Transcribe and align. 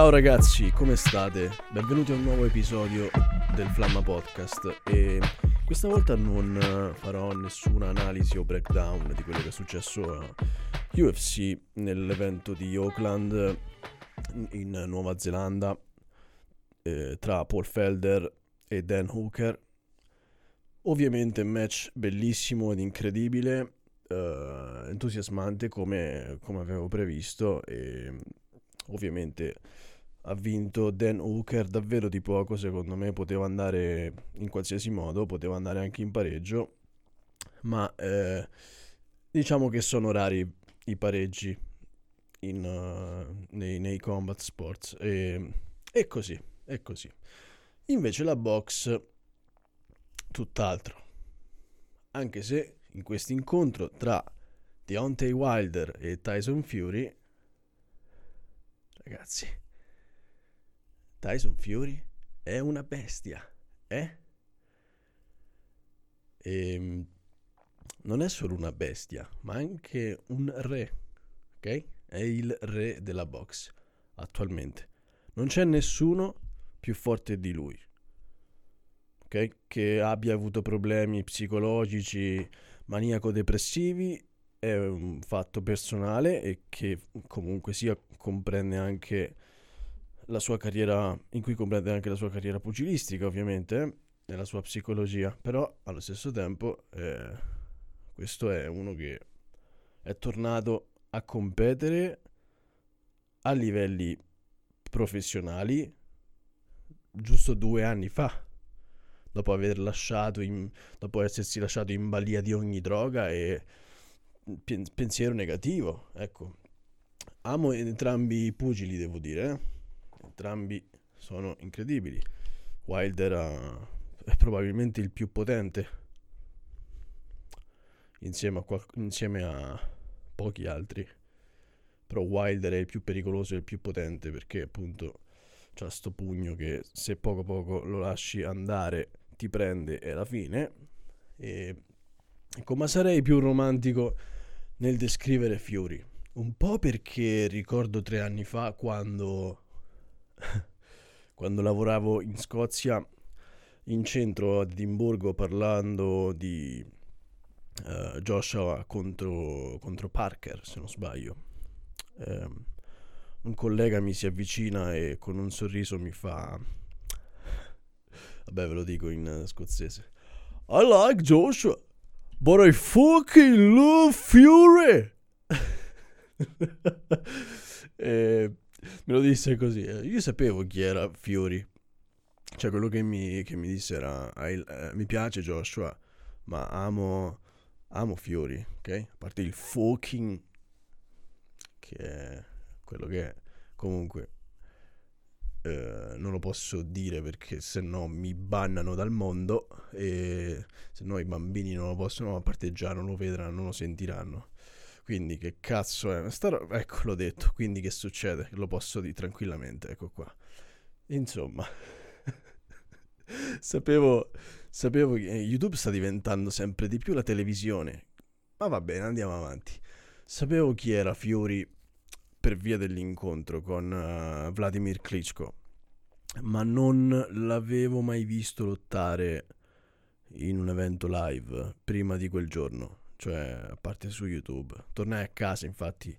Ciao 0.00 0.08
ragazzi, 0.08 0.70
come 0.70 0.96
state? 0.96 1.50
Benvenuti 1.70 2.12
a 2.12 2.14
un 2.14 2.22
nuovo 2.22 2.46
episodio 2.46 3.10
del 3.54 3.66
Flamma 3.66 4.00
Podcast 4.00 4.80
e 4.86 5.20
questa 5.66 5.88
volta 5.88 6.16
non 6.16 6.58
farò 6.94 7.32
nessuna 7.32 7.88
analisi 7.88 8.38
o 8.38 8.44
breakdown 8.46 9.12
di 9.14 9.22
quello 9.22 9.42
che 9.42 9.48
è 9.48 9.52
successo 9.52 10.10
a 10.10 10.34
UFC 10.94 11.54
nell'evento 11.74 12.54
di 12.54 12.74
Auckland 12.76 13.58
in 14.52 14.84
Nuova 14.86 15.18
Zelanda 15.18 15.78
eh, 16.80 17.18
tra 17.18 17.44
Paul 17.44 17.66
Felder 17.66 18.32
e 18.68 18.82
Dan 18.82 19.06
Hooker. 19.10 19.60
Ovviamente 20.84 21.42
un 21.42 21.48
match 21.48 21.90
bellissimo 21.92 22.72
ed 22.72 22.78
incredibile, 22.78 23.74
eh, 24.08 24.84
entusiasmante 24.88 25.68
come, 25.68 26.38
come 26.40 26.60
avevo 26.60 26.88
previsto 26.88 27.62
e 27.66 28.14
ovviamente 28.86 29.56
ha 30.22 30.34
vinto 30.34 30.90
Dan 30.90 31.18
Hooker 31.18 31.66
davvero 31.66 32.08
di 32.08 32.20
poco, 32.20 32.56
secondo 32.56 32.94
me 32.96 33.12
poteva 33.12 33.44
andare 33.44 34.12
in 34.34 34.48
qualsiasi 34.48 34.90
modo, 34.90 35.26
poteva 35.26 35.56
andare 35.56 35.80
anche 35.80 36.02
in 36.02 36.10
pareggio, 36.10 36.76
ma 37.62 37.92
eh, 37.94 38.46
diciamo 39.30 39.68
che 39.68 39.80
sono 39.80 40.10
rari 40.10 40.48
i 40.86 40.96
pareggi 40.96 41.56
in, 42.40 42.64
uh, 42.64 43.46
nei, 43.56 43.78
nei, 43.78 43.98
combat 43.98 44.40
sports 44.40 44.96
e, 44.98 45.52
e 45.92 46.06
così, 46.06 46.38
è 46.64 46.80
così. 46.82 47.10
Invece 47.86 48.24
la 48.24 48.36
box 48.36 49.00
tutt'altro, 50.30 51.02
anche 52.12 52.42
se 52.42 52.76
in 52.92 53.02
questo 53.02 53.32
incontro 53.32 53.90
tra 53.90 54.22
Deontay 54.84 55.32
Wilder 55.32 55.96
e 55.98 56.20
Tyson 56.20 56.62
Fury 56.62 57.14
ragazzi. 59.10 59.46
Tyson 61.20 61.54
Fury 61.54 62.02
è 62.42 62.60
una 62.60 62.82
bestia, 62.82 63.46
eh? 63.86 64.18
E 66.38 66.72
ehm, 66.72 67.06
non 68.04 68.22
è 68.22 68.28
solo 68.30 68.54
una 68.54 68.72
bestia, 68.72 69.28
ma 69.42 69.52
anche 69.52 70.22
un 70.28 70.50
re, 70.56 70.96
ok? 71.56 71.84
È 72.06 72.16
il 72.16 72.56
re 72.62 73.02
della 73.02 73.26
box 73.26 73.70
attualmente. 74.14 74.88
Non 75.34 75.48
c'è 75.48 75.64
nessuno 75.64 76.34
più 76.80 76.94
forte 76.94 77.38
di 77.38 77.52
lui, 77.52 77.78
ok? 79.18 79.56
Che 79.66 80.00
abbia 80.00 80.32
avuto 80.32 80.62
problemi 80.62 81.22
psicologici, 81.22 82.48
maniaco-depressivi 82.86 84.26
è 84.58 84.74
un 84.74 85.20
fatto 85.20 85.62
personale 85.62 86.40
e 86.40 86.62
che 86.70 86.98
comunque 87.26 87.74
sia 87.74 87.94
comprende 88.16 88.78
anche 88.78 89.34
la 90.30 90.40
sua 90.40 90.56
carriera, 90.56 91.18
in 91.30 91.42
cui 91.42 91.54
comprende 91.54 91.92
anche 91.92 92.08
la 92.08 92.14
sua 92.14 92.30
carriera 92.30 92.60
pugilistica 92.60 93.26
ovviamente, 93.26 93.98
e 94.26 94.36
la 94.36 94.44
sua 94.44 94.62
psicologia, 94.62 95.36
però 95.40 95.80
allo 95.84 96.00
stesso 96.00 96.30
tempo 96.30 96.84
eh, 96.90 97.32
questo 98.14 98.50
è 98.50 98.66
uno 98.66 98.94
che 98.94 99.20
è 100.02 100.16
tornato 100.18 100.90
a 101.10 101.22
competere 101.22 102.22
a 103.42 103.52
livelli 103.52 104.16
professionali 104.88 105.92
giusto 107.10 107.54
due 107.54 107.82
anni 107.82 108.08
fa 108.08 108.44
dopo 109.32 109.52
aver 109.52 109.78
lasciato 109.78 110.40
in, 110.40 110.70
dopo 110.98 111.22
essersi 111.22 111.58
lasciato 111.58 111.92
in 111.92 112.08
balia 112.08 112.40
di 112.40 112.52
ogni 112.52 112.80
droga 112.80 113.30
e 113.30 113.64
pensiero 114.94 115.34
negativo, 115.34 116.10
ecco. 116.14 116.56
Amo 117.42 117.72
entrambi 117.72 118.44
i 118.46 118.52
pugili, 118.52 118.96
devo 118.96 119.18
dire, 119.18 119.50
eh? 119.50 119.79
Entrambi 120.40 120.82
sono 121.18 121.54
incredibili. 121.60 122.18
Wilder 122.86 123.32
ha, 123.34 123.88
è 124.24 124.36
probabilmente 124.36 125.02
il 125.02 125.10
più 125.10 125.30
potente, 125.30 125.86
insieme 128.20 128.60
a, 128.60 128.62
qual- 128.62 128.86
insieme 128.94 129.42
a 129.42 129.78
pochi 130.34 130.66
altri. 130.66 131.06
Però 132.06 132.22
Wilder 132.22 132.72
è 132.72 132.78
il 132.78 132.86
più 132.86 133.04
pericoloso 133.04 133.54
e 133.54 133.58
il 133.58 133.62
più 133.62 133.80
potente 133.80 134.32
perché 134.32 134.62
appunto 134.62 135.20
c'ha 135.74 135.88
sto 135.88 136.10
pugno 136.10 136.56
che 136.56 136.82
se 136.90 137.14
poco 137.14 137.44
poco 137.44 137.84
lo 137.84 138.00
lasci 138.00 138.42
andare 138.42 139.10
ti 139.36 139.48
prende 139.48 140.00
e 140.00 140.10
alla 140.10 140.24
fine. 140.24 140.72
E 141.36 141.76
ecco, 142.56 142.74
ma 142.74 142.86
sarei 142.86 143.22
più 143.22 143.38
romantico 143.38 144.16
nel 144.78 144.96
descrivere 144.96 145.58
Fury. 145.58 146.02
Un 146.32 146.54
po' 146.56 146.78
perché 146.78 147.46
ricordo 147.46 148.02
tre 148.02 148.20
anni 148.20 148.44
fa 148.44 148.72
quando, 148.72 149.64
quando 151.34 151.62
lavoravo 151.62 152.20
in 152.20 152.36
Scozia, 152.36 153.04
in 153.84 154.04
centro 154.04 154.60
ad 154.60 154.72
Edimburgo, 154.72 155.34
parlando 155.34 156.32
di 156.32 156.84
uh, 157.84 158.18
Joshua 158.20 158.84
contro, 158.86 159.78
contro, 159.80 160.08
Parker, 160.08 160.60
se 160.64 160.78
non 160.78 160.88
sbaglio. 160.88 161.36
Um, 162.16 162.64
un 163.42 163.54
collega 163.54 164.00
mi 164.00 164.12
si 164.12 164.26
avvicina 164.26 164.94
e 164.94 165.16
con 165.18 165.38
un 165.38 165.50
sorriso 165.50 165.98
mi 165.98 166.12
fa... 166.12 166.58
Vabbè, 168.46 168.68
ve 168.68 168.74
lo 168.74 168.84
dico 168.84 169.08
in 169.08 169.44
scozzese. 169.46 170.10
I 170.68 170.84
like 170.84 171.22
Joshua. 171.22 171.78
But 172.38 172.66
I 172.66 172.72
fucking 172.72 173.74
love 173.74 174.12
Fury! 174.12 175.12
e 177.96 178.54
me 179.04 179.14
lo 179.14 179.20
disse 179.20 179.56
così. 179.56 179.84
Eh. 179.84 180.00
Io 180.06 180.20
sapevo 180.20 180.66
chi 180.66 180.80
era 180.80 181.10
Fury. 181.20 181.66
Cioè, 182.56 182.70
quello 182.70 182.88
che 182.88 183.02
mi, 183.02 183.42
che 183.42 183.56
mi 183.56 183.68
disse 183.68 183.94
era: 183.94 184.30
uh, 184.34 184.96
Mi 184.96 185.06
piace 185.06 185.40
Joshua, 185.40 185.96
ma 186.44 186.66
amo, 186.68 187.40
amo 187.88 188.16
Fury, 188.16 188.64
ok? 188.78 188.88
A 188.88 189.16
parte 189.18 189.42
il 189.42 189.52
fucking, 189.52 190.40
che 191.78 191.96
è 191.96 192.44
quello 192.84 193.06
che 193.06 193.28
è. 193.28 193.34
Comunque, 193.76 194.30
eh, 195.62 196.14
non 196.16 196.32
lo 196.32 196.38
posso 196.38 196.82
dire 196.82 197.20
perché 197.20 197.60
se 197.60 197.82
no 197.82 198.08
mi 198.08 198.34
bannano 198.34 198.94
dal 198.94 199.10
mondo 199.10 199.68
e 199.92 200.64
se 200.90 201.04
no 201.04 201.18
i 201.18 201.24
bambini 201.26 201.74
non 201.74 201.88
lo 201.88 201.96
possono, 201.96 202.36
a 202.36 202.92
non 202.92 203.04
lo 203.04 203.16
vedranno, 203.16 203.56
non 203.56 203.64
lo 203.66 203.72
sentiranno. 203.72 204.48
Quindi 205.04 205.38
che 205.38 205.56
cazzo 205.60 206.12
è? 206.12 206.28
Ro- 206.40 206.68
ecco 206.70 207.00
l'ho 207.04 207.14
detto, 207.14 207.52
quindi 207.54 207.80
che 207.80 207.90
succede? 207.90 208.48
Lo 208.52 208.66
posso 208.66 209.00
dire 209.00 209.14
tranquillamente, 209.14 209.88
ecco 209.88 210.10
qua. 210.10 210.32
Insomma, 211.06 211.66
sapevo, 213.60 214.30
sapevo 214.68 215.14
che 215.14 215.22
YouTube 215.22 215.76
sta 215.76 215.90
diventando 215.90 216.50
sempre 216.50 216.88
di 216.88 216.98
più 216.98 217.14
la 217.14 217.22
televisione. 217.22 218.06
Ma 218.58 218.68
va 218.68 218.80
bene, 218.80 219.04
andiamo 219.06 219.36
avanti. 219.36 219.72
Sapevo 220.24 220.74
chi 220.74 220.92
era 220.92 221.14
Fiori 221.14 221.66
per 222.38 222.56
via 222.56 222.76
dell'incontro 222.76 223.60
con 223.60 223.90
uh, 223.90 224.52
Vladimir 224.52 225.00
Klitschko, 225.00 225.54
ma 226.42 226.62
non 226.62 227.26
l'avevo 227.30 228.00
mai 228.00 228.24
visto 228.24 228.64
lottare 228.64 229.46
in 230.34 230.58
un 230.58 230.68
evento 230.68 231.06
live 231.10 231.74
prima 231.82 232.16
di 232.16 232.28
quel 232.28 232.48
giorno, 232.48 232.99
cioè 233.20 233.66
a 233.70 233.76
parte 233.78 234.08
su 234.08 234.24
YouTube. 234.24 234.74
Tornai 234.94 235.22
a 235.22 235.28
casa 235.28 235.66
infatti 235.66 236.16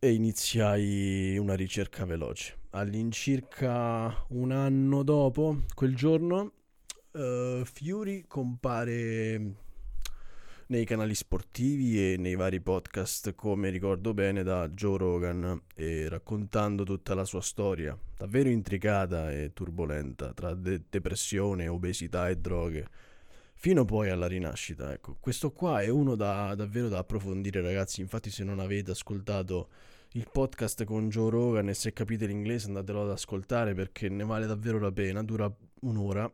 e 0.00 0.12
iniziai 0.12 1.38
una 1.38 1.54
ricerca 1.54 2.04
veloce. 2.04 2.56
All'incirca 2.70 4.26
un 4.30 4.50
anno 4.50 5.04
dopo 5.04 5.62
quel 5.74 5.94
giorno, 5.94 6.52
uh, 7.12 7.64
Fury 7.64 8.24
compare 8.26 9.54
nei 10.66 10.84
canali 10.84 11.14
sportivi 11.14 12.12
e 12.12 12.16
nei 12.16 12.34
vari 12.34 12.60
podcast, 12.60 13.36
come 13.36 13.70
ricordo 13.70 14.12
bene, 14.12 14.42
da 14.42 14.68
Joe 14.68 14.98
Rogan, 14.98 15.62
e 15.74 16.08
raccontando 16.08 16.82
tutta 16.82 17.14
la 17.14 17.24
sua 17.24 17.40
storia, 17.40 17.96
davvero 18.16 18.48
intricata 18.48 19.30
e 19.30 19.52
turbolenta, 19.54 20.32
tra 20.34 20.54
de- 20.54 20.82
depressione, 20.90 21.68
obesità 21.68 22.28
e 22.28 22.36
droghe, 22.36 22.88
fino 23.58 23.84
poi 23.84 24.08
alla 24.08 24.28
rinascita. 24.28 24.92
Ecco, 24.92 25.16
questo 25.20 25.50
qua 25.50 25.82
è 25.82 25.88
uno 25.88 26.14
da, 26.14 26.54
davvero 26.54 26.88
da 26.88 26.98
approfondire, 26.98 27.60
ragazzi. 27.60 28.00
Infatti, 28.00 28.30
se 28.30 28.44
non 28.44 28.60
avete 28.60 28.92
ascoltato 28.92 29.68
il 30.12 30.28
podcast 30.30 30.84
con 30.84 31.08
Joe 31.08 31.28
Rogan 31.28 31.68
e 31.68 31.74
se 31.74 31.92
capite 31.92 32.26
l'inglese 32.26 32.68
andatelo 32.68 33.02
ad 33.02 33.10
ascoltare 33.10 33.74
perché 33.74 34.08
ne 34.08 34.24
vale 34.24 34.46
davvero 34.46 34.78
la 34.78 34.92
pena, 34.92 35.22
dura 35.22 35.52
un'ora 35.80 36.30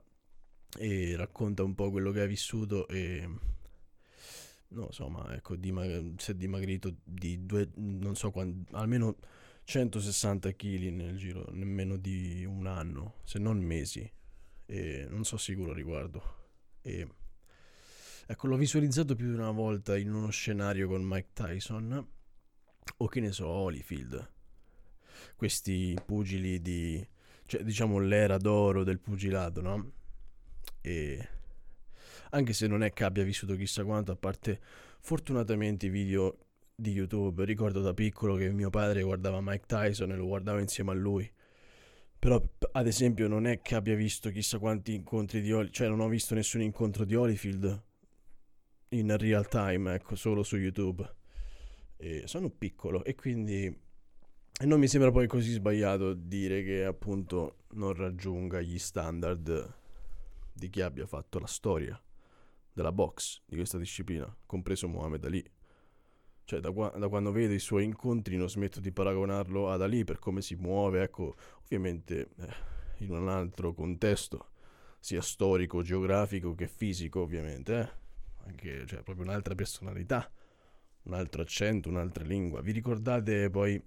e 0.79 1.17
racconta 1.17 1.63
un 1.63 1.75
po' 1.75 1.91
quello 1.91 2.13
che 2.13 2.21
ha 2.21 2.27
vissuto 2.27 2.87
e 2.89 3.27
non 4.69 4.87
lo 4.87 4.93
so, 4.93 5.09
ma 5.09 5.35
ecco, 5.35 5.57
dimag- 5.57 6.21
si 6.21 6.33
è 6.33 6.35
dimagrito 6.35 6.97
di 7.05 7.47
due, 7.47 7.71
non 7.77 8.17
so 8.17 8.31
quanto, 8.31 8.77
almeno 8.77 9.17
160 9.65 10.53
kg 10.53 10.89
nel 10.91 11.17
giro 11.17 11.49
nemmeno 11.53 11.97
di 11.97 12.45
un 12.45 12.67
anno, 12.67 13.15
se 13.25 13.39
non 13.39 13.59
mesi, 13.59 14.09
e 14.67 15.07
non 15.09 15.25
so 15.25 15.37
sicuro 15.37 15.71
a 15.71 15.75
riguardo. 15.75 16.44
E, 16.87 17.09
ecco, 18.27 18.47
l'ho 18.47 18.57
visualizzato 18.57 19.15
più 19.15 19.29
di 19.29 19.35
una 19.35 19.51
volta 19.51 19.97
in 19.97 20.13
uno 20.13 20.29
scenario 20.29 20.87
con 20.87 21.03
Mike 21.03 21.31
Tyson, 21.33 22.09
o 22.99 23.07
che 23.07 23.21
ne 23.21 23.33
so, 23.33 23.47
Holyfield. 23.49 24.31
questi 25.37 25.97
pugili 26.05 26.61
di, 26.61 27.07
cioè 27.47 27.63
diciamo 27.63 27.99
l'era 27.99 28.39
d'oro 28.39 28.85
del 28.85 29.01
pugilato, 29.01 29.61
no? 29.61 29.93
E 30.81 31.29
anche 32.31 32.53
se 32.53 32.67
non 32.67 32.83
è 32.83 32.93
che 32.93 33.05
abbia 33.05 33.25
vissuto 33.25 33.57
chissà 33.57 33.85
quanto, 33.85 34.13
a 34.13 34.17
parte 34.17 34.61
fortunatamente 35.01 35.87
i 35.87 35.91
video 35.91 36.39
di 36.75 36.91
YouTube, 36.91 37.45
ricordo 37.45 37.81
da 37.81 37.95
piccolo 37.95 38.35
che 38.35 38.51
mio 38.51 38.71
padre 38.71 39.03
guardava 39.03 39.41
Mike 39.41 39.67
Tyson 39.67 40.13
e 40.13 40.17
lo 40.17 40.27
guardava 40.27 40.61
insieme 40.61 40.91
a 40.91 40.95
lui. 40.95 41.31
Però, 42.25 42.43
ad 42.73 42.87
esempio, 42.87 43.29
non 43.29 43.47
è 43.47 43.61
che 43.61 43.75
abbia 43.75 43.95
visto 43.95 44.31
chissà 44.31 44.59
quanti 44.59 44.95
incontri 44.95 45.43
di 45.43 45.53
Holyfield, 45.53 45.75
cioè 45.75 45.89
non 45.89 46.01
ho 46.01 46.09
visto 46.09 46.35
nessun 46.35 46.63
incontro 46.63 47.05
di 47.05 47.15
Holyfield 47.15 47.83
in 48.89 49.15
real 49.19 49.47
time, 49.47 49.93
ecco, 49.93 50.15
solo 50.15 50.43
su 50.43 50.57
YouTube. 50.57 51.07
E 51.99 52.23
sono 52.25 52.49
piccolo 52.49 53.05
e 53.05 53.15
quindi 53.15 53.67
e 53.67 54.65
non 54.65 54.81
mi 54.81 54.89
sembra 54.89 55.11
poi 55.11 55.27
così 55.27 55.53
sbagliato 55.53 56.15
dire 56.15 56.63
che 56.63 56.87
appunto 56.87 57.65
non 57.73 57.93
raggiunga 57.93 58.63
gli 58.63 58.79
standard 58.79 59.75
di 60.51 60.71
chi 60.71 60.81
abbia 60.81 61.07
fatto 61.07 61.39
la 61.39 61.47
storia 61.47 62.03
della 62.73 62.93
box 62.93 63.43
di 63.45 63.57
questa 63.57 63.77
disciplina, 63.77 64.35
compreso 64.47 64.89
Muhammad 64.89 65.23
Ali. 65.27 65.54
Cioè, 66.45 66.61
da, 66.61 66.71
qua- 66.73 66.93
da, 66.97 67.09
quando 67.09 67.33
vedo 67.33 67.55
i 67.55 67.59
suoi 67.59 67.85
incontri 67.85 68.37
non 68.37 68.51
smetto 68.51 68.81
di 68.81 68.93
paragonarlo 68.93 69.71
ad 69.71 69.81
Ali 69.83 70.05
per 70.05 70.19
come 70.19 70.43
si 70.43 70.55
muove, 70.57 71.03
ecco, 71.03 71.37
ovviamente 71.63 72.29
eh, 72.39 72.55
in 72.99 73.13
un 73.13 73.29
altro 73.29 73.73
contesto, 73.73 74.51
sia 74.99 75.23
storico, 75.23 75.83
geografico 75.83 76.55
che 76.55 76.69
fisico, 76.69 77.21
ovviamente, 77.21 77.79
eh. 77.81 78.03
Anche, 78.47 78.85
cioè, 78.87 79.03
proprio 79.03 79.25
un'altra 79.25 79.55
personalità, 79.55 80.31
un 81.05 81.15
altro 81.15 81.41
accento, 81.41 81.89
un'altra 81.89 82.25
lingua. 82.25 82.61
Vi 82.61 82.73
ricordate 82.73 83.49
poi... 83.49 83.83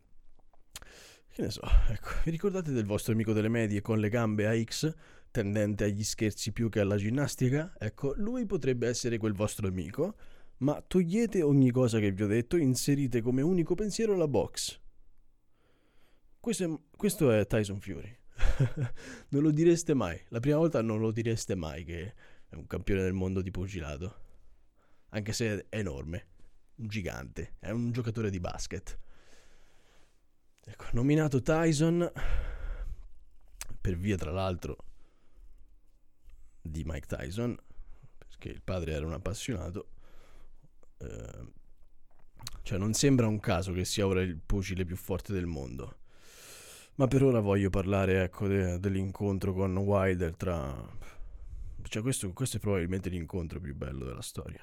Che 1.30 1.42
ne 1.44 1.51
so, 1.51 1.62
ecco, 1.89 2.10
vi 2.24 2.31
ricordate 2.31 2.71
del 2.71 2.86
vostro 2.86 3.13
amico 3.13 3.33
delle 3.33 3.50
medie 3.50 3.81
con 3.81 4.00
le 4.00 4.10
gambe 4.10 4.48
a 4.48 4.60
X, 4.60 4.92
tendente 5.30 5.83
agli 5.83 6.03
scherzi 6.03 6.51
più 6.51 6.69
che 6.69 6.80
alla 6.80 6.98
ginnastica? 6.98 7.75
Ecco, 7.77 8.15
lui 8.18 8.48
potrebbe 8.48 8.88
essere 8.88 9.19
quel 9.19 9.33
vostro 9.33 9.68
amico 9.68 10.15
ma 10.59 10.81
togliete 10.81 11.42
ogni 11.42 11.71
cosa 11.71 12.00
che 12.00 12.12
vi 12.12 12.24
ho 12.24 12.27
detto, 12.27 12.57
inserite 12.57 13.21
come 13.21 13.42
unico 13.42 13.75
pensiero 13.75 14.15
la 14.15 14.27
box. 14.27 14.80
Questo 16.39 16.63
è, 16.63 16.80
questo 16.95 17.31
è 17.31 17.45
Tyson 17.45 17.80
Fury. 17.80 18.18
non 19.30 19.42
lo 19.42 19.51
direste 19.51 19.94
mai. 19.94 20.19
La 20.30 20.39
prima 20.39 20.57
volta 20.57 20.81
non 20.81 21.00
lo 21.00 21.12
direste 21.12 21.56
mai 21.56 21.83
che 21.83 22.13
è 22.48 22.56
un 22.56 22.65
campione 22.65 23.04
del 23.04 23.13
mondo 23.13 23.42
di 23.42 23.51
pugilato. 23.51 24.25
Anche 25.09 25.33
se 25.33 25.68
è 25.69 25.77
enorme, 25.77 26.27
un 26.75 26.88
gigante, 26.88 27.56
è 27.60 27.69
un 27.69 27.92
giocatore 27.92 28.30
di 28.30 28.39
basket. 28.39 29.00
Ecco, 30.65 30.86
nominato 30.94 31.42
Tyson 31.42 32.12
per 33.80 33.95
via 33.95 34.18
tra 34.18 34.31
l'altro 34.31 34.77
di 36.62 36.83
Mike 36.83 37.07
Tyson, 37.07 37.57
perché 38.18 38.50
il 38.50 38.62
padre 38.62 38.94
era 38.94 39.06
un 39.06 39.13
appassionato 39.13 39.92
Ehm, 41.00 41.52
cioè 42.64 42.78
non 42.78 42.94
sembra 42.94 43.28
un 43.28 43.40
caso 43.40 43.72
che 43.72 43.86
sia 43.86 44.06
ora 44.06 44.22
il 44.22 44.38
pugile 44.38 44.84
più 44.86 44.96
forte 44.96 45.34
del 45.34 45.46
mondo. 45.46 46.00
Ma 46.96 47.08
per 47.08 47.24
ora 47.24 47.40
voglio 47.40 47.70
parlare 47.70 48.24
ecco, 48.24 48.48
de- 48.48 48.80
dell'incontro 48.80 49.54
con 49.54 49.76
Wilder 49.78 50.36
tra... 50.36 50.96
Cioè 51.84 52.02
questo, 52.02 52.34
questo, 52.34 52.58
è 52.58 52.60
probabilmente 52.60 53.10
l'incontro 53.10 53.60
più 53.62 53.76
bello 53.76 54.04
della 54.06 54.22
storia. 54.22 54.62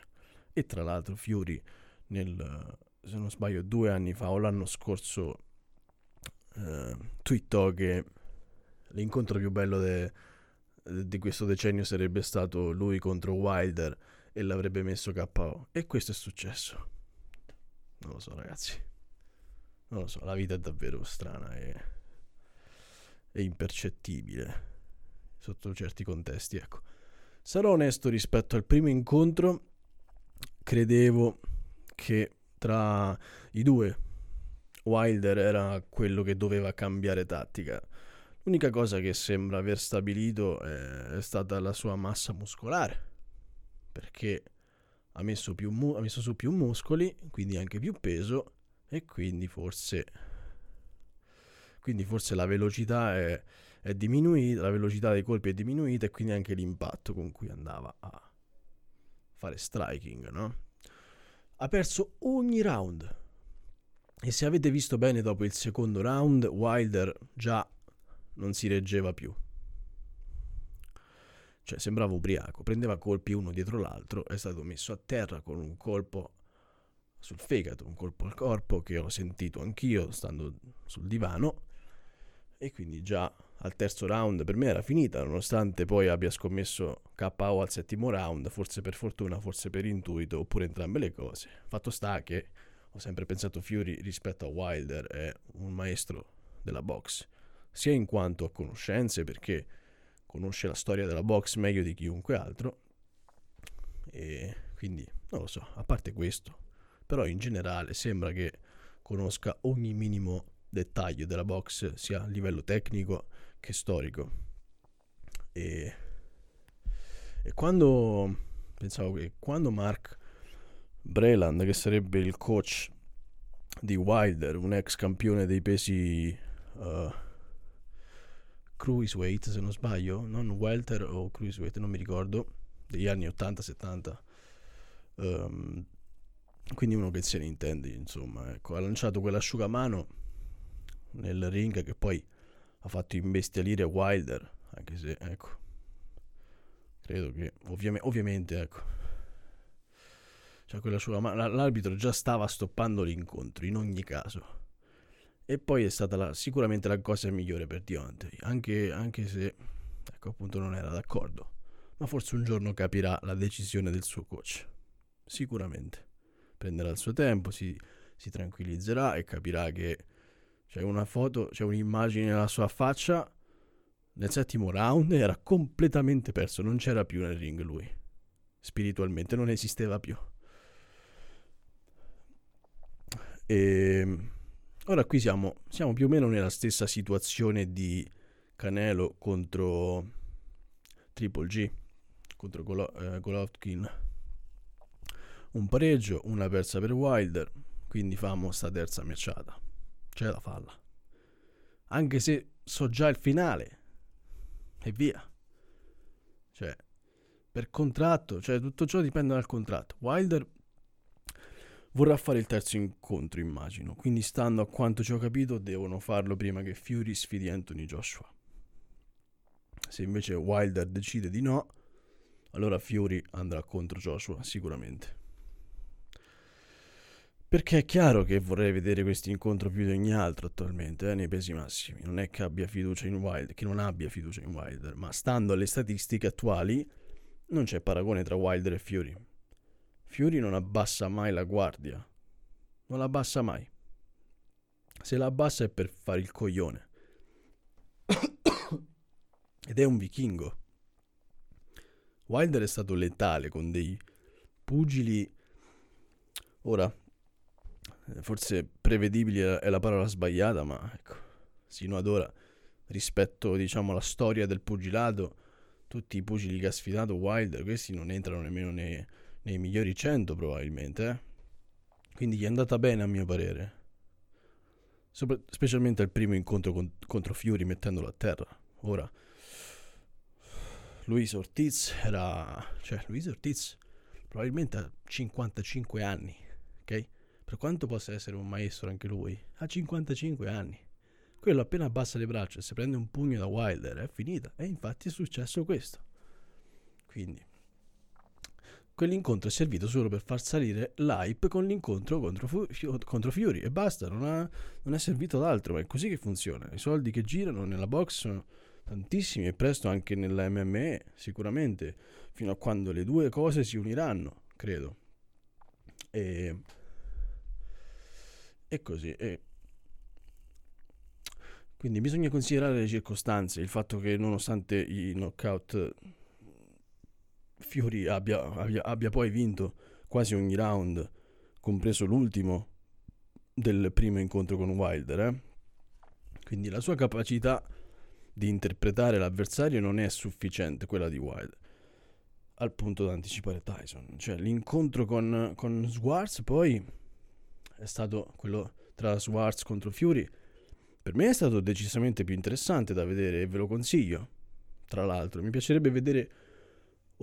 E 0.53 0.67
tra 0.67 0.83
l'altro 0.83 1.17
Fury 1.17 1.61
nel, 2.09 2.77
se 3.03 3.17
non 3.17 3.31
sbaglio, 3.31 3.63
due 3.63 3.91
anni 3.91 4.13
fa 4.13 4.31
o 4.31 4.39
l'anno 4.39 4.67
scorso 4.67 5.39
eh, 6.57 6.97
twittò 7.23 7.73
che 7.73 8.05
l'incontro 8.89 9.39
più 9.39 9.51
bello 9.51 9.79
de- 9.79 10.13
di 10.83 11.19
questo 11.19 11.47
decennio 11.47 11.85
sarebbe 11.85 12.21
stato 12.21 12.71
lui 12.71 12.99
contro 12.99 13.33
Wilder 13.33 13.97
e 14.35 14.43
l'avrebbe 14.43 14.83
messo 14.83 15.13
KO. 15.13 15.69
E 15.71 15.87
questo 15.87 16.11
è 16.11 16.15
successo. 16.15 16.91
Non 17.99 18.13
lo 18.13 18.19
so, 18.19 18.35
ragazzi. 18.35 18.79
Non 19.89 20.03
lo 20.03 20.07
so, 20.09 20.23
la 20.25 20.35
vita 20.35 20.55
è 20.55 20.59
davvero 20.59 21.05
strana 21.05 21.55
e, 21.55 21.75
e 23.31 23.43
impercettibile 23.43 24.73
sotto 25.39 25.73
certi 25.73 26.03
contesti, 26.05 26.57
ecco. 26.57 26.81
Sarò 27.43 27.73
onesto 27.73 28.09
rispetto 28.09 28.57
al 28.57 28.65
primo 28.65 28.89
incontro, 28.89 29.69
credevo 30.63 31.41
che 31.95 32.37
tra 32.59 33.17
i 33.53 33.63
due 33.63 33.99
Wilder 34.85 35.39
era 35.39 35.85
quello 35.87 36.23
che 36.23 36.37
doveva 36.37 36.73
cambiare 36.73 37.25
tattica. 37.25 37.81
L'unica 38.43 38.71
cosa 38.71 38.99
che 38.99 39.15
sembra 39.15 39.59
aver 39.59 39.79
stabilito 39.79 40.61
è, 40.61 41.21
stata 41.21 41.61
la 41.61 41.73
sua 41.73 41.95
massa 41.95 42.33
muscolare 42.33 43.13
perché 43.95 44.43
ha 45.13 45.23
messo, 45.23 45.55
mu- 45.71 45.95
ha 45.95 46.01
messo 46.01 46.21
su 46.21 46.35
più 46.35 46.51
muscoli, 46.51 47.17
quindi 47.31 47.57
anche 47.57 47.79
più 47.79 47.95
peso 48.01 48.55
e 48.89 49.05
quindi 49.05 49.47
forse, 49.47 50.05
quindi 51.79 52.05
forse 52.05 52.35
la 52.35 52.45
velocità 52.45 53.17
è, 53.17 53.41
è 53.81 53.95
diminuita, 53.95 54.63
la 54.63 54.71
velocità 54.71 55.13
dei 55.13 55.23
colpi 55.23 55.51
è 55.51 55.55
diminuita 55.55 56.07
e 56.07 56.11
quindi 56.11 56.33
anche 56.33 56.55
l'impatto 56.55 57.15
con 57.15 57.31
cui 57.31 57.49
andava 57.49 57.95
a 58.01 58.31
fare 59.37 59.57
striking, 59.57 60.29
no? 60.31 60.57
Ha 61.57 61.69
perso 61.69 62.17
ogni 62.21 62.61
round. 62.63 63.23
E 64.21 64.31
se 64.33 64.47
avete 64.47 64.71
visto 64.71 64.99
bene 64.99 65.23
dopo 65.23 65.45
il 65.45 65.53
secondo 65.53 66.01
round, 66.01 66.45
Wilder 66.47 67.17
già 67.33 67.69
non 68.35 68.53
si 68.55 68.67
reggeva 68.67 69.13
più. 69.13 69.33
Cioè 71.65 71.79
sembrava 71.79 72.13
ubriaco, 72.13 72.63
prendeva 72.63 72.99
colpi 72.99 73.33
uno 73.33 73.51
dietro 73.51 73.79
l'altro, 73.79 74.25
è 74.27 74.37
stato 74.37 74.63
messo 74.63 74.93
a 74.93 75.01
terra 75.05 75.41
con 75.41 75.59
un 75.59 75.77
colpo 75.77 76.35
sul 77.19 77.41
fegato, 77.41 77.87
un 77.87 77.95
colpo 77.95 78.27
al 78.27 78.35
corpo 78.35 78.83
che 78.83 78.99
ho 78.99 79.09
sentito 79.09 79.63
anch'io 79.63 80.11
stando 80.11 80.55
sul 80.85 81.07
divano 81.07 81.63
e 82.59 82.71
quindi 82.71 83.03
già 83.03 83.35
al 83.59 83.77
terzo 83.77 84.07
round 84.07 84.45
per 84.45 84.57
me 84.57 84.67
era 84.67 84.83
finita, 84.83 85.25
nonostante 85.25 85.87
poi 85.87 86.09
abbia 86.09 86.31
scommesso 86.31 87.03
KO 87.15 87.61
al 87.63 87.71
settimo 87.71 88.11
round, 88.11 88.51
forse 88.51 88.83
per 88.83 88.95
fortuna, 88.95 89.41
forse 89.41 89.71
per 89.71 89.87
intuito, 89.87 90.41
oppure 90.41 90.67
entrambe 90.67 90.99
le 90.99 91.13
cose. 91.13 91.49
Fatto 91.67 91.91
sta 91.91 92.23
che 92.23 92.49
ho 92.91 92.99
sempre 92.99 93.25
pensato 93.25 93.61
Fury 93.61 94.01
rispetto 94.03 94.45
a 94.45 94.49
Wilder 94.49 95.07
è 95.07 95.33
un 95.55 95.73
maestro 95.73 96.27
della 96.63 96.83
box, 96.83 97.27
sia 97.73 97.93
in 97.93 98.05
quanto 98.05 98.45
a 98.45 98.51
conoscenze 98.51 99.25
perché 99.25 99.67
conosce 100.35 100.67
la 100.67 100.75
storia 100.75 101.07
della 101.07 101.23
box 101.23 101.55
meglio 101.55 101.85
di 101.85 101.95
chiunque 101.95 102.35
altro. 102.35 102.81
E 104.11 104.57
quindi 104.75 105.07
non 105.29 105.43
lo 105.43 105.47
so, 105.47 105.65
a 105.75 105.85
parte 105.85 106.13
questo, 106.13 106.59
però 107.07 107.25
in 107.25 107.39
generale 107.39 107.95
sembra 107.95 108.33
che 108.33 108.59
conosca 109.01 109.57
ogni 109.61 109.95
minimo 109.95 110.45
dettaglio 110.69 111.25
della 111.25 111.45
box, 111.45 111.95
sia 111.95 112.25
a 112.25 112.27
livello 112.27 112.65
tecnico 112.65 113.29
che 113.61 113.73
storico. 113.73 114.31
E, 115.53 115.95
e 117.45 117.53
quando 117.53 118.37
pensavo 118.75 119.13
che 119.13 119.35
quando 119.39 119.71
Mark 119.71 120.19
Breland, 121.01 121.65
che 121.65 121.75
sarebbe 121.75 122.19
il 122.19 122.37
coach 122.37 122.91
di 123.81 123.95
Wilder, 123.95 124.57
un 124.57 124.75
ex 124.75 124.97
campione 124.97 125.47
dei 125.47 125.63
pesi 125.63 126.37
uh, 126.73 127.13
cruiserweight 128.77 129.51
se 129.51 129.61
non 129.61 129.73
sbaglio, 129.73 130.27
non 130.27 130.51
welter 130.51 131.03
o 131.03 131.31
cruiserweight, 131.31 131.79
non 131.79 131.91
mi 131.91 131.99
ricordo, 131.99 132.47
degli 132.87 133.07
anni 133.07 133.27
80-70. 133.27 134.17
Um, 135.17 135.25
ehm, 135.25 135.87
quindi 136.75 136.97
uno 136.97 137.11
che 137.11 137.23
se 137.23 137.39
ne 137.39 137.47
intende, 137.47 137.89
insomma, 137.89 138.53
ecco, 138.53 138.77
ha 138.77 138.81
lanciato 138.81 139.21
quell'asciugamano 139.21 140.07
nel 141.13 141.51
ring 141.51 141.83
che 141.83 141.95
poi 141.95 142.25
ha 142.81 142.89
fatto 142.89 143.17
imbestialire 143.17 143.83
Wilder, 143.85 144.51
anche 144.71 144.97
se, 144.97 145.17
ecco, 145.21 145.49
credo 147.01 147.33
che, 147.33 147.53
ovviame, 147.67 147.99
ovviamente, 148.03 148.61
ecco, 148.61 148.83
cioè 150.67 150.81
quell'asciugamano, 150.81 151.47
l'arbitro 151.49 151.95
già 151.97 152.13
stava 152.13 152.47
stoppando 152.47 153.03
l'incontro, 153.03 153.67
in 153.67 153.77
ogni 153.77 154.03
caso 154.03 154.63
e 155.47 155.59
poi 155.59 155.85
è 155.85 155.91
stata 155.91 156.17
la, 156.17 156.35
sicuramente 156.35 156.89
la 156.89 157.01
cosa 157.01 157.31
migliore 157.31 157.67
per 157.67 157.83
Deontay, 157.83 158.39
anche, 158.41 158.91
anche 158.93 159.27
se 159.27 159.55
ecco, 160.13 160.31
appunto 160.31 160.59
non 160.59 160.75
era 160.75 160.89
d'accordo. 160.89 161.51
Ma 161.99 162.07
forse 162.07 162.35
un 162.35 162.45
giorno 162.45 162.73
capirà 162.73 163.19
la 163.23 163.35
decisione 163.35 163.91
del 163.91 164.03
suo 164.03 164.25
coach. 164.25 164.67
Sicuramente. 165.25 166.13
Prenderà 166.57 166.89
il 166.89 166.97
suo 166.97 167.13
tempo, 167.13 167.51
si, 167.51 167.79
si 168.17 168.31
tranquillizzerà 168.31 169.15
e 169.15 169.25
capirà 169.25 169.71
che 169.71 169.99
c'è 170.67 170.83
una 170.83 171.05
foto, 171.05 171.49
c'è 171.53 171.65
un'immagine 171.65 172.27
nella 172.27 172.49
sua 172.49 172.69
faccia. 172.69 173.31
Nel 174.15 174.31
settimo 174.31 174.71
round 174.71 175.13
era 175.13 175.37
completamente 175.37 176.33
perso, 176.33 176.63
non 176.63 176.77
c'era 176.77 177.05
più 177.05 177.21
nel 177.21 177.37
ring 177.37 177.61
lui. 177.61 177.89
Spiritualmente 178.61 179.37
non 179.37 179.51
esisteva 179.51 180.01
più. 180.01 180.17
E 183.47 184.19
Ora 184.89 185.07
qui 185.07 185.19
siamo, 185.19 185.63
siamo 185.67 185.95
più 185.95 186.05
o 186.05 186.09
meno 186.11 186.29
nella 186.29 186.51
stessa 186.51 186.87
situazione 186.87 187.73
di 187.73 188.07
Canelo 188.55 189.15
contro 189.17 190.11
Triple 191.15 191.47
G, 191.47 191.71
contro 192.37 192.63
Golo- 192.63 192.93
eh, 192.93 193.19
Golovkin. 193.19 193.91
Un 195.53 195.69
pareggio, 195.69 196.21
una 196.25 196.51
persa 196.51 196.81
per 196.81 196.93
Wilder, 196.93 197.51
quindi 197.89 198.15
famo 198.15 198.53
sta 198.53 198.71
terza 198.71 199.03
matchata. 199.03 199.59
C'è 200.11 200.27
da 200.27 200.41
farla. 200.41 200.79
Anche 201.89 202.21
se 202.21 202.51
so 202.63 202.91
già 202.91 203.09
il 203.09 203.17
finale. 203.17 203.79
E 204.83 204.93
via. 204.93 205.27
Cioè, 206.53 206.77
per 207.51 207.71
contratto, 207.71 208.39
cioè 208.43 208.61
tutto 208.61 208.85
ciò 208.85 209.01
dipende 209.01 209.33
dal 209.33 209.47
contratto. 209.47 209.97
Wilder 210.01 210.47
vorrà 211.95 212.17
fare 212.17 212.39
il 212.39 212.47
terzo 212.47 212.77
incontro, 212.77 213.41
immagino. 213.41 213.95
Quindi, 213.95 214.23
stando 214.23 214.63
a 214.63 214.67
quanto 214.67 215.03
ci 215.03 215.13
ho 215.13 215.19
capito, 215.19 215.59
devono 215.59 215.99
farlo 215.99 216.37
prima 216.37 216.63
che 216.63 216.75
Fury 216.75 217.15
sfidi 217.15 217.49
Anthony 217.49 217.85
Joshua. 217.85 218.29
Se 219.89 220.03
invece 220.03 220.35
Wilder 220.35 220.87
decide 220.87 221.31
di 221.31 221.41
no, 221.41 221.67
allora 222.53 222.79
Fury 222.79 223.23
andrà 223.33 223.63
contro 223.63 223.99
Joshua, 223.99 224.43
sicuramente. 224.43 225.23
Perché 227.47 227.79
è 227.79 227.85
chiaro 227.85 228.25
che 228.25 228.41
vorrei 228.41 228.73
vedere 228.73 229.05
questo 229.05 229.31
incontro 229.31 229.71
più 229.71 229.85
di 229.85 229.93
ogni 229.93 230.13
altro 230.13 230.49
attualmente, 230.49 231.13
eh, 231.13 231.15
nei 231.15 231.29
pesi 231.29 231.53
massimi. 231.53 232.01
Non 232.03 232.19
è 232.19 232.29
che 232.29 232.43
abbia 232.43 232.67
fiducia 232.67 233.07
in 233.07 233.15
Wilder, 233.15 233.55
che 233.55 233.65
non 233.65 233.79
abbia 233.79 234.09
fiducia 234.09 234.41
in 234.41 234.53
Wilder, 234.53 234.97
ma 234.97 235.13
stando 235.13 235.53
alle 235.53 235.67
statistiche 235.67 236.27
attuali, 236.27 236.85
non 237.51 237.63
c'è 237.63 237.81
paragone 237.81 238.25
tra 238.25 238.35
Wilder 238.35 238.73
e 238.73 238.79
Fury. 238.81 239.17
Fury 240.15 240.39
non 240.39 240.55
abbassa 240.55 241.09
mai 241.09 241.33
la 241.33 241.43
guardia. 241.43 241.97
Non 242.87 242.99
la 243.01 243.07
abbassa 243.07 243.43
mai. 243.43 243.69
Se 245.03 245.17
la 245.17 245.27
abbassa 245.27 245.65
è 245.65 245.69
per 245.69 245.91
fare 245.91 246.21
il 246.21 246.31
coglione. 246.31 246.89
Ed 249.67 249.77
è 249.77 249.83
un 249.83 249.99
vichingo. 249.99 250.59
Wilder 252.27 252.63
è 252.63 252.67
stato 252.69 252.95
letale 252.95 253.49
con 253.49 253.73
dei 253.73 253.99
pugili. 254.63 255.29
Ora, 256.63 256.97
forse 258.21 258.71
prevedibili 258.81 259.41
è 259.41 259.69
la 259.69 259.81
parola 259.81 260.07
sbagliata, 260.07 260.63
ma 260.63 260.93
ecco, 260.95 261.17
sino 261.67 261.97
ad 261.97 262.07
ora, 262.07 262.33
rispetto 262.87 263.57
diciamo 263.57 263.91
alla 263.91 264.01
storia 264.01 264.47
del 264.47 264.61
pugilato, 264.61 265.37
tutti 265.89 266.19
i 266.19 266.23
pugili 266.23 266.61
che 266.61 266.69
ha 266.69 266.73
sfidato 266.73 267.17
Wilder, 267.17 267.65
questi 267.65 267.93
non 267.93 268.13
entrano 268.13 268.43
nemmeno 268.43 268.71
nei, 268.71 269.05
nei 269.45 269.59
migliori 269.59 269.95
100 269.95 270.35
probabilmente, 270.35 271.09
eh? 271.09 271.21
quindi 272.15 272.37
gli 272.37 272.45
è 272.45 272.47
andata 272.47 272.79
bene 272.79 273.03
a 273.03 273.07
mio 273.07 273.25
parere, 273.25 273.83
Sopra- 275.11 275.39
specialmente 275.49 276.03
al 276.03 276.11
primo 276.11 276.35
incontro 276.35 276.73
con- 276.73 276.91
contro 277.07 277.35
Fury 277.35 277.63
mettendolo 277.65 278.09
a 278.09 278.15
terra. 278.17 278.47
Ora, 278.81 279.09
Luis 281.05 281.33
Ortiz 281.35 281.95
era, 282.03 282.65
cioè 282.83 283.05
Luis 283.07 283.27
Ortiz 283.27 283.79
probabilmente 284.27 284.77
ha 284.79 284.91
55 285.05 286.03
anni, 286.03 286.35
ok? 286.81 287.07
Per 287.45 287.57
quanto 287.59 287.87
possa 287.87 288.13
essere 288.13 288.37
un 288.37 288.49
maestro 288.49 288.89
anche 288.89 289.07
lui, 289.07 289.39
ha 289.59 289.67
55 289.67 290.49
anni. 290.49 290.77
Quello 291.39 291.61
appena 291.61 291.85
abbassa 291.85 292.19
le 292.19 292.27
braccia 292.27 292.59
e 292.59 292.63
se 292.63 292.75
prende 292.75 292.97
un 292.97 293.11
pugno 293.11 293.39
da 293.39 293.47
Wilder 293.47 293.99
è 293.99 294.09
finita. 294.09 294.51
E 294.57 294.65
infatti 294.65 295.09
è 295.09 295.11
successo 295.11 295.65
questo. 295.65 296.03
Quindi, 297.07 297.41
quell'incontro 298.95 299.49
è 299.49 299.53
servito 299.53 299.89
solo 299.89 300.09
per 300.09 300.23
far 300.25 300.41
salire 300.41 300.93
l'hype 300.97 301.49
con 301.49 301.67
l'incontro 301.67 302.21
contro, 302.21 302.47
Fu- 302.47 302.67
contro 303.05 303.31
Fury 303.31 303.61
e 303.61 303.71
basta, 303.71 304.09
non, 304.09 304.25
ha, 304.25 304.49
non 304.83 304.95
è 304.95 304.99
servito 304.99 305.39
ad 305.39 305.45
altro, 305.45 305.75
ma 305.75 305.81
è 305.81 305.87
così 305.87 306.09
che 306.09 306.17
funziona. 306.17 306.69
I 306.73 306.79
soldi 306.79 307.11
che 307.11 307.23
girano 307.23 307.65
nella 307.65 307.87
box 307.87 308.11
sono 308.11 308.45
tantissimi 308.85 309.47
e 309.47 309.53
presto 309.53 309.89
anche 309.89 310.15
nella 310.15 310.49
MMA, 310.49 310.99
sicuramente, 311.15 311.95
fino 312.33 312.53
a 312.53 312.57
quando 312.57 312.93
le 312.93 313.05
due 313.05 313.29
cose 313.31 313.65
si 313.65 313.77
uniranno, 313.77 314.43
credo. 314.57 314.97
E 316.11 316.57
e 318.75 318.83
così. 318.83 319.13
E... 319.13 319.41
Quindi 321.77 322.01
bisogna 322.01 322.29
considerare 322.29 322.81
le 322.81 322.87
circostanze, 322.89 323.61
il 323.61 323.69
fatto 323.69 323.99
che 323.99 324.17
nonostante 324.17 324.77
i 324.77 325.13
knockout 325.13 325.95
Fiori 327.67 328.07
abbia, 328.07 328.43
abbia, 328.43 328.83
abbia 328.83 329.11
poi 329.11 329.31
vinto 329.31 329.75
quasi 330.07 330.35
ogni 330.35 330.55
round, 330.55 331.11
compreso 331.61 332.05
l'ultimo 332.05 332.69
del 333.55 333.91
primo 333.93 334.21
incontro 334.21 334.57
con 334.57 334.71
Wilder. 334.71 335.21
Eh? 335.21 335.43
Quindi 336.45 336.69
la 336.69 336.81
sua 336.81 336.95
capacità 336.95 337.63
di 338.33 338.49
interpretare 338.49 339.19
l'avversario 339.19 339.81
non 339.81 339.99
è 339.99 340.09
sufficiente, 340.09 340.87
quella 340.87 341.09
di 341.09 341.19
Wilder, 341.19 341.57
al 342.57 342.73
punto 342.73 343.07
da 343.07 343.13
anticipare 343.13 343.63
Tyson. 343.63 344.15
Cioè 344.19 344.37
l'incontro 344.37 345.07
con, 345.07 345.53
con 345.57 345.89
Swartz 345.89 346.43
poi 346.43 346.85
è 347.79 347.87
stato 347.87 348.33
quello 348.37 348.73
tra 348.95 349.19
Swartz 349.19 349.63
contro 349.63 349.91
Fury. 349.91 350.29
Per 351.03 351.15
me 351.15 351.29
è 351.29 351.33
stato 351.33 351.61
decisamente 351.61 352.25
più 352.25 352.35
interessante 352.35 352.95
da 352.95 353.05
vedere 353.05 353.41
e 353.41 353.47
ve 353.47 353.57
lo 353.57 353.67
consiglio. 353.67 354.29
Tra 354.87 355.05
l'altro, 355.05 355.43
mi 355.43 355.51
piacerebbe 355.51 355.91
vedere 355.91 356.31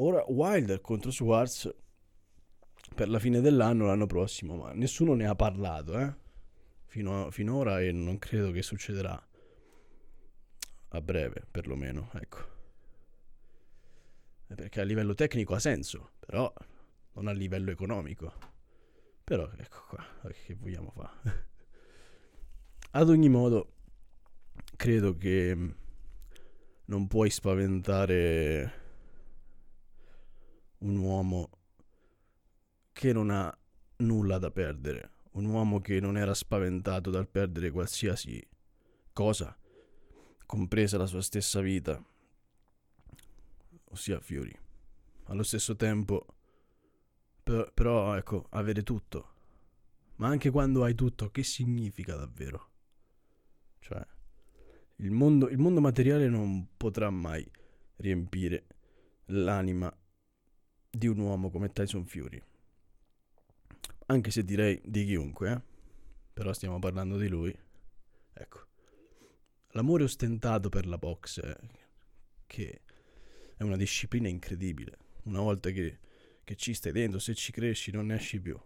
ora 0.03 0.23
Wilder 0.27 0.81
contro 0.81 1.11
Swartz 1.11 1.73
per 2.95 3.07
la 3.07 3.19
fine 3.19 3.39
dell'anno, 3.39 3.85
l'anno 3.85 4.07
prossimo, 4.07 4.55
ma 4.55 4.73
nessuno 4.73 5.13
ne 5.13 5.27
ha 5.27 5.35
parlato, 5.35 5.97
eh? 5.97 6.13
Fino 6.85 7.27
a, 7.27 7.31
finora 7.31 7.79
e 7.81 7.91
non 7.91 8.17
credo 8.17 8.51
che 8.51 8.61
succederà. 8.61 9.27
A 10.93 11.01
breve, 11.01 11.45
perlomeno, 11.49 12.09
ecco. 12.13 12.49
Perché 14.47 14.81
a 14.81 14.83
livello 14.83 15.13
tecnico 15.13 15.53
ha 15.53 15.59
senso, 15.59 16.11
però 16.19 16.51
non 17.13 17.27
a 17.27 17.31
livello 17.31 17.71
economico. 17.71 18.33
Però 19.23 19.49
ecco 19.57 19.85
qua, 19.87 20.05
che 20.45 20.55
vogliamo 20.55 20.91
fare? 20.91 21.49
Ad 22.91 23.07
ogni 23.07 23.29
modo, 23.29 23.75
credo 24.75 25.15
che 25.15 25.55
mm, 25.55 25.69
non 26.85 27.07
puoi 27.07 27.29
spaventare 27.29 28.80
un 30.81 30.97
uomo 30.97 31.49
che 32.91 33.13
non 33.13 33.29
ha 33.29 33.55
nulla 33.97 34.37
da 34.37 34.51
perdere, 34.51 35.11
un 35.31 35.45
uomo 35.45 35.79
che 35.79 35.99
non 35.99 36.17
era 36.17 36.33
spaventato 36.33 37.09
dal 37.09 37.27
perdere 37.27 37.71
qualsiasi 37.71 38.45
cosa, 39.13 39.57
compresa 40.45 40.97
la 40.97 41.05
sua 41.05 41.21
stessa 41.21 41.61
vita, 41.61 42.03
ossia 43.85 44.19
Fiori. 44.19 44.57
Allo 45.25 45.43
stesso 45.43 45.75
tempo 45.75 46.25
per, 47.41 47.71
però 47.73 48.15
ecco, 48.15 48.47
avere 48.49 48.83
tutto. 48.83 49.29
Ma 50.15 50.27
anche 50.27 50.49
quando 50.49 50.83
hai 50.83 50.93
tutto, 50.93 51.31
che 51.31 51.43
significa 51.43 52.15
davvero? 52.15 52.69
Cioè, 53.79 54.05
il 54.97 55.11
mondo, 55.11 55.49
il 55.49 55.57
mondo 55.57 55.81
materiale 55.81 56.27
non 56.27 56.67
potrà 56.77 57.09
mai 57.09 57.49
riempire 57.97 58.67
l'anima 59.25 59.91
di 60.91 61.07
un 61.07 61.17
uomo 61.17 61.49
come 61.49 61.71
Tyson 61.71 62.05
Fury. 62.05 62.41
Anche 64.07 64.29
se 64.29 64.43
direi 64.43 64.79
di 64.83 65.05
chiunque, 65.05 65.51
eh? 65.51 65.61
Però 66.33 66.53
stiamo 66.53 66.77
parlando 66.79 67.17
di 67.17 67.27
lui. 67.27 67.57
Ecco. 68.33 68.67
L'amore 69.69 70.03
ostentato 70.03 70.69
per 70.69 70.85
la 70.85 70.97
box, 70.97 71.41
che 72.45 72.81
è 73.55 73.63
una 73.63 73.77
disciplina 73.77 74.27
incredibile. 74.27 74.97
Una 75.23 75.39
volta 75.39 75.69
che 75.69 75.99
che 76.51 76.55
ci 76.55 76.73
stai 76.73 76.91
dentro, 76.91 77.19
se 77.19 77.33
ci 77.33 77.51
cresci 77.51 77.91
non 77.91 78.07
ne 78.07 78.15
esci 78.15 78.39
più. 78.39 78.59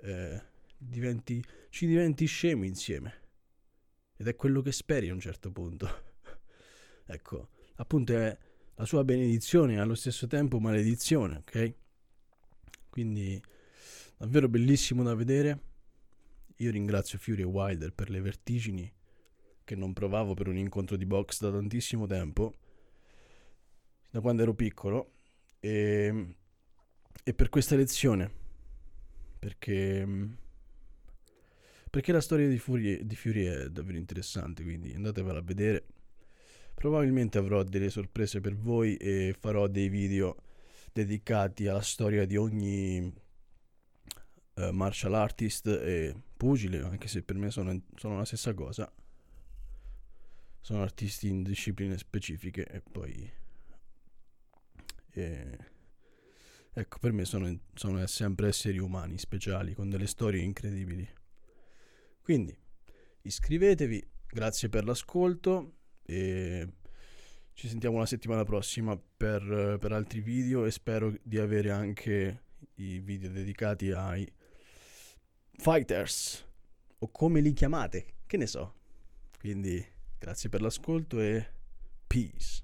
Eh, 0.00 0.40
diventi, 0.76 1.44
ci 1.70 1.86
diventi 1.86 2.26
scemi 2.26 2.66
insieme. 2.66 3.20
Ed 4.16 4.28
è 4.28 4.36
quello 4.36 4.60
che 4.60 4.70
speri 4.70 5.08
a 5.08 5.12
un 5.12 5.20
certo 5.20 5.50
punto. 5.50 5.88
ecco, 7.06 7.48
appunto 7.76 8.16
è 8.16 8.38
la 8.82 8.88
sua 8.88 9.04
benedizione 9.04 9.74
e 9.74 9.78
allo 9.78 9.94
stesso 9.94 10.26
tempo 10.26 10.58
maledizione, 10.58 11.36
ok? 11.36 11.74
Quindi 12.90 13.40
davvero 14.16 14.48
bellissimo 14.48 15.04
da 15.04 15.14
vedere. 15.14 15.60
Io 16.56 16.70
ringrazio 16.72 17.16
Fury 17.18 17.42
e 17.42 17.44
Wilder 17.44 17.92
per 17.92 18.10
le 18.10 18.20
vertigini 18.20 18.92
che 19.62 19.76
non 19.76 19.92
provavo 19.92 20.34
per 20.34 20.48
un 20.48 20.56
incontro 20.56 20.96
di 20.96 21.06
box 21.06 21.40
da 21.40 21.52
tantissimo 21.52 22.06
tempo, 22.06 22.56
da 24.10 24.20
quando 24.20 24.42
ero 24.42 24.54
piccolo. 24.54 25.12
E 25.60 26.34
e 27.24 27.34
per 27.34 27.50
questa 27.50 27.76
lezione, 27.76 28.28
perché, 29.38 30.04
perché 31.88 32.10
la 32.10 32.20
storia 32.20 32.48
di 32.48 32.58
Fury, 32.58 33.06
di 33.06 33.14
Fury 33.14 33.44
è 33.44 33.70
davvero 33.70 33.96
interessante, 33.96 34.64
quindi 34.64 34.92
andatevela 34.92 35.38
a 35.38 35.42
vedere. 35.42 35.86
Probabilmente 36.82 37.38
avrò 37.38 37.62
delle 37.62 37.90
sorprese 37.90 38.40
per 38.40 38.56
voi 38.56 38.96
e 38.96 39.36
farò 39.38 39.68
dei 39.68 39.88
video 39.88 40.34
dedicati 40.92 41.68
alla 41.68 41.80
storia 41.80 42.26
di 42.26 42.36
ogni 42.36 42.98
uh, 44.54 44.70
martial 44.70 45.14
artist 45.14 45.68
e 45.68 46.12
pugile, 46.36 46.80
anche 46.80 47.06
se 47.06 47.22
per 47.22 47.36
me 47.36 47.52
sono, 47.52 47.80
sono 47.94 48.16
la 48.16 48.24
stessa 48.24 48.52
cosa. 48.52 48.92
Sono 50.60 50.82
artisti 50.82 51.28
in 51.28 51.44
discipline 51.44 51.96
specifiche 51.96 52.66
e 52.66 52.80
poi... 52.80 53.32
E, 55.12 55.58
ecco, 56.72 56.98
per 56.98 57.12
me 57.12 57.24
sono, 57.24 57.60
sono 57.74 58.04
sempre 58.08 58.48
esseri 58.48 58.78
umani 58.78 59.18
speciali 59.18 59.72
con 59.74 59.88
delle 59.88 60.08
storie 60.08 60.42
incredibili. 60.42 61.08
Quindi 62.22 62.58
iscrivetevi, 63.22 64.04
grazie 64.26 64.68
per 64.68 64.84
l'ascolto 64.84 65.76
e 66.04 66.68
ci 67.54 67.68
sentiamo 67.68 67.98
la 67.98 68.06
settimana 68.06 68.44
prossima 68.44 68.96
per, 68.96 69.76
per 69.80 69.92
altri 69.92 70.20
video 70.20 70.64
e 70.64 70.70
spero 70.70 71.14
di 71.22 71.38
avere 71.38 71.70
anche 71.70 72.42
i 72.76 72.98
video 73.00 73.30
dedicati 73.30 73.92
ai 73.92 74.30
fighters 75.56 76.44
o 76.98 77.10
come 77.10 77.40
li 77.40 77.52
chiamate, 77.52 78.14
che 78.26 78.36
ne 78.36 78.46
so. 78.46 78.74
Quindi 79.38 79.84
grazie 80.18 80.48
per 80.48 80.62
l'ascolto 80.62 81.20
e 81.20 81.46
peace. 82.06 82.62